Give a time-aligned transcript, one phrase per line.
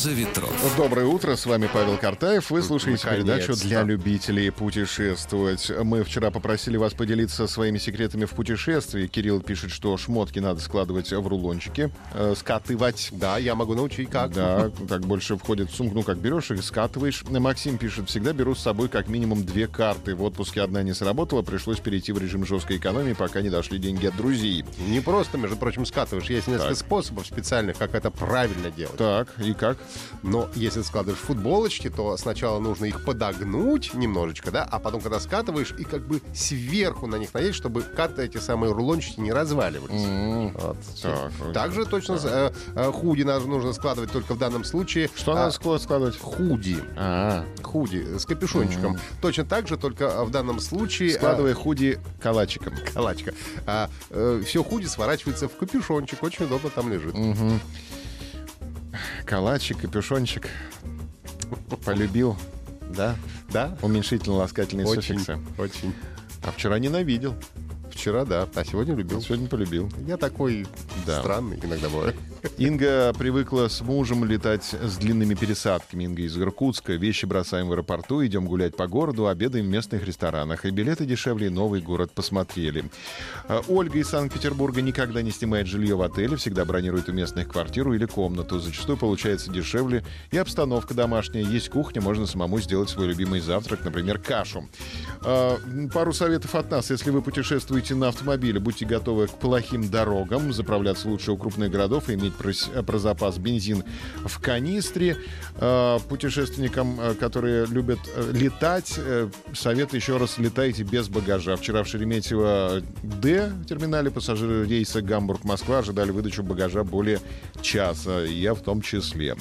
[0.00, 0.76] «Роза ветров».
[0.78, 2.50] Доброе утро, с вами Павел Картаев.
[2.50, 3.68] Вы слушаете передачу Наконец-то.
[3.68, 5.70] для любителей путешествовать.
[5.84, 9.06] Мы вчера попросили вас поделиться своими секретами в путешествии.
[9.08, 13.10] Кирилл пишет, что шмотки надо складывать в рулончики, э, скатывать.
[13.12, 14.32] Да, я могу научить как.
[14.32, 17.22] Да, так больше входит в сумку, ну как берешь их, скатываешь.
[17.28, 20.14] Максим пишет, всегда беру с собой как минимум две карты.
[20.14, 24.06] В отпуске одна не сработала, пришлось перейти в режим жесткой экономии, пока не дошли деньги
[24.06, 24.64] от друзей.
[24.88, 26.30] Не просто, между прочим, скатываешь.
[26.30, 26.78] Есть несколько Так.
[26.78, 28.96] способов специальных, как это правильно делать.
[28.96, 29.76] Так, и как?
[30.22, 35.74] Но если складываешь футболочки, то сначала нужно их подогнуть немножечко, да, а потом, когда скатываешь,
[35.78, 40.54] и как бы сверху на них надеть, чтобы карты эти самые рулончики не разваливались.
[40.54, 40.76] Вот.
[41.02, 41.52] Так, вот.
[41.52, 45.10] Также точно э, э, худи нужно складывать только в данном случае.
[45.14, 46.18] Что а, надо склад- складывать?
[46.18, 46.78] Худи.
[46.96, 48.98] А, Худи с капюшончиком.
[49.20, 51.14] Точно так же, только э, в данном случае...
[51.14, 52.74] складывай худи калачиком.
[52.92, 53.34] калачка.
[53.66, 53.88] А,
[54.44, 56.22] все худи сворачивается в капюшончик.
[56.22, 57.14] Очень удобно там лежит.
[59.30, 60.48] Калачик, капюшончик.
[61.84, 62.36] Полюбил,
[62.96, 63.14] да?
[63.50, 63.78] Да?
[63.80, 65.38] Уменьшительно-ласкательные Очень, суффиксы.
[65.56, 65.94] очень.
[66.42, 67.36] А вчера ненавидел,
[67.92, 68.48] Вчера, да.
[68.56, 69.22] А сегодня любил.
[69.22, 69.88] сегодня полюбил.
[70.04, 70.66] Я такой
[71.06, 71.20] Да.
[71.20, 72.14] странный иногда бываю.
[72.58, 76.04] Инга привыкла с мужем летать с длинными пересадками.
[76.04, 76.94] Инга из Иркутска.
[76.94, 80.64] Вещи бросаем в аэропорту, идем гулять по городу, обедаем в местных ресторанах.
[80.64, 82.84] И билеты дешевле, и новый город посмотрели.
[83.48, 87.94] А, Ольга из Санкт-Петербурга никогда не снимает жилье в отеле, всегда бронирует у местных квартиру
[87.94, 88.58] или комнату.
[88.58, 90.04] Зачастую получается дешевле.
[90.30, 91.44] И обстановка домашняя.
[91.44, 94.68] Есть кухня, можно самому сделать свой любимый завтрак, например, кашу.
[95.22, 95.58] А,
[95.92, 96.90] Пару советов от нас.
[96.90, 102.08] Если вы путешествуете на автомобиле, будьте готовы к плохим дорогам, заправляться лучше у крупных городов
[102.08, 103.84] и иметь про, с- про запас бензин
[104.24, 105.16] в канистре.
[105.56, 111.56] А, Путешественникам, а, которые любят э, летать, э, совет еще раз летайте без багажа.
[111.56, 117.20] Вчера в Шереметьево Д в терминале пассажиры рейса Гамбург-Москва ожидали выдачу багажа более
[117.62, 119.36] часа, я в том числе.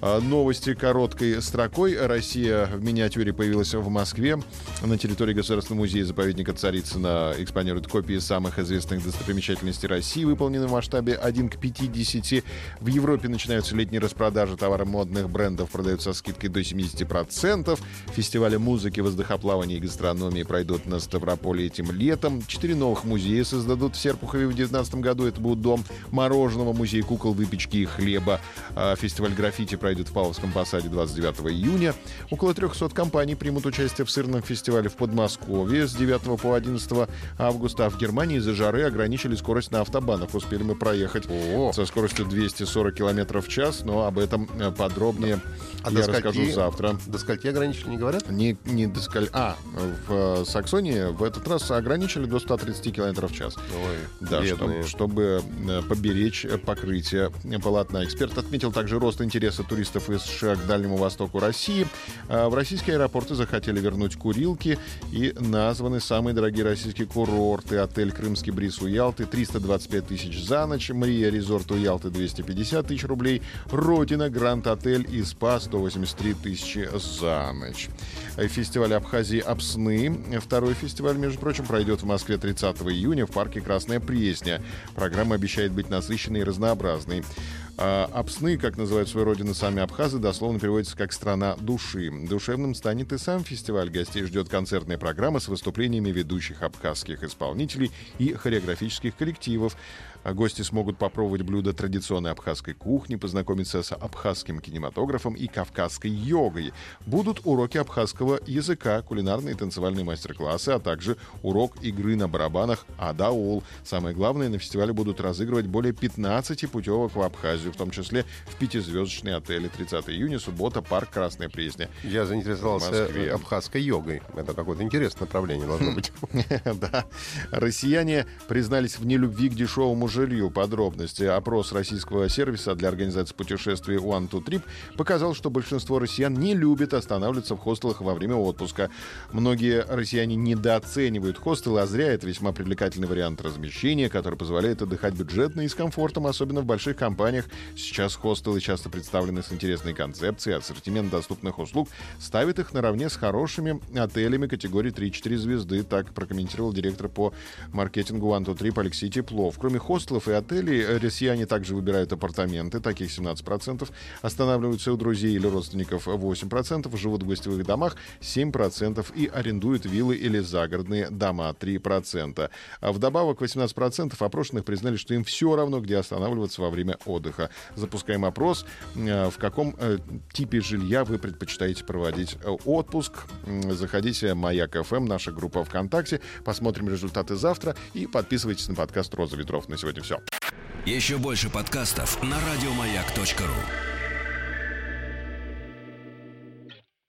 [0.00, 1.96] Новости короткой строкой.
[2.06, 4.38] Россия в миниатюре появилась в Москве.
[4.82, 11.48] На территории Государственного музея-заповедника Царицына экспонируют копии самых известных достопримечательностей России, выполненные в масштабе 1
[11.48, 12.31] к 50.
[12.80, 17.78] В Европе начинаются летние распродажи товаров модных брендов, продаются со скидкой до 70%.
[18.14, 22.42] Фестивали музыки, воздухоплавания и гастрономии пройдут на Ставрополе этим летом.
[22.46, 25.26] Четыре новых музея создадут в Серпухове в 2019 году.
[25.26, 28.40] Это будет дом мороженого, музей кукол, выпечки и хлеба.
[28.74, 31.94] А Фестиваль граффити пройдет в Павловском посаде 29 июня.
[32.30, 37.86] Около 300 компаний примут участие в сырном фестивале в Подмосковье с 9 по 11 августа.
[37.86, 40.34] А в Германии из-за жары ограничили скорость на автобанах.
[40.34, 41.72] Успели мы проехать О.
[41.72, 45.40] со скоростью 240 км в час, но об этом э, подробнее
[45.84, 46.96] А я скольки- расскажу завтра.
[47.06, 48.30] До скольки ограничили, не говорят?
[48.30, 49.56] Не, не до сколь- А,
[50.06, 53.56] в э, Саксонии в этот раз ограничили до 130 км в час.
[53.56, 53.96] Ой,
[54.28, 54.82] Да, чтоб- бедные.
[54.84, 57.30] чтобы э, поберечь покрытие
[57.62, 58.04] полотна.
[58.04, 61.86] Эксперт отметил также рост интереса туристов из США к Дальнему Востоку России.
[62.28, 64.78] А В российские аэропорты захотели вернуть курилки
[65.10, 67.78] и названы самые дорогие российские курорты.
[67.78, 73.04] Отель «Крымский бриз» у Ялты 325 тысяч за ночь, Мрия Резорт у Ялты 250 тысяч
[73.04, 77.88] рублей, Родина, Гранд Отель и СПА 183 тысячи за ночь.
[78.36, 80.40] Фестиваль Абхазии «Апсны».
[80.40, 84.62] Второй фестиваль, между прочим, пройдет в Москве 30 июня в парке «Красная Пресня».
[84.94, 87.24] Программа обещает быть насыщенной и разнообразной.
[87.78, 92.10] Апсны, как называют свою родину сами абхазы, дословно переводится как «страна души».
[92.28, 93.90] Душевным станет и сам фестиваль.
[93.90, 99.76] Гостей ждет концертная программа с выступлениями ведущих абхазских исполнителей и хореографических коллективов.
[100.24, 106.72] А Гости смогут попробовать блюда традиционной абхазской кухни, познакомиться с абхазским кинематографом и кавказской йогой.
[107.06, 113.64] Будут уроки абхазского языка, кулинарные и танцевальные мастер-классы, а также урок игры на барабанах «Адаул».
[113.84, 118.56] Самое главное, на фестивале будут разыгрывать более 15 путевок в Абхазию, в том числе в
[118.56, 119.68] пятизвездочные отели.
[119.68, 121.88] 30 июня, суббота, парк «Красная Пресня».
[122.04, 124.22] Я заинтересовался э, абхазской йогой.
[124.36, 126.12] Это какое-то интересное направление должно быть.
[126.64, 127.04] Да.
[127.50, 130.50] Россияне признались в нелюбви к дешевому жилью.
[130.50, 131.24] Подробности.
[131.24, 134.62] Опрос российского сервиса для организации путешествий One to Trip
[134.96, 138.90] показал, что большинство россиян не любит останавливаться в хостелах во время отпуска.
[139.32, 145.62] Многие россияне недооценивают хостелы, а зря это весьма привлекательный вариант размещения, который позволяет отдыхать бюджетно
[145.62, 147.46] и с комфортом, особенно в больших компаниях.
[147.74, 151.88] Сейчас хостелы часто представлены с интересной концепцией, ассортимент доступных услуг
[152.20, 155.82] ставит их наравне с хорошими отелями категории 3-4 звезды.
[155.82, 157.32] Так прокомментировал директор по
[157.72, 159.56] маркетингу One to Trip Алексей Теплов.
[159.58, 163.88] Кроме хостелов, хостелов и отелей россияне также выбирают апартаменты, таких 17%,
[164.20, 170.40] останавливаются у друзей или родственников 8%, живут в гостевых домах 7% и арендуют виллы или
[170.40, 172.50] загородные дома 3%.
[172.80, 177.50] А вдобавок 18% опрошенных признали, что им все равно, где останавливаться во время отдыха.
[177.76, 178.66] Запускаем опрос,
[178.96, 179.98] э, в каком э,
[180.32, 183.12] типе жилья вы предпочитаете проводить э, отпуск.
[183.70, 189.68] Заходите «Маяк ФМ», наша группа ВКонтакте, посмотрим результаты завтра и подписывайтесь на подкаст «Роза ветров».
[189.68, 190.22] На сегодня все.
[190.86, 193.91] Еще больше подкастов на радиомаяк.ру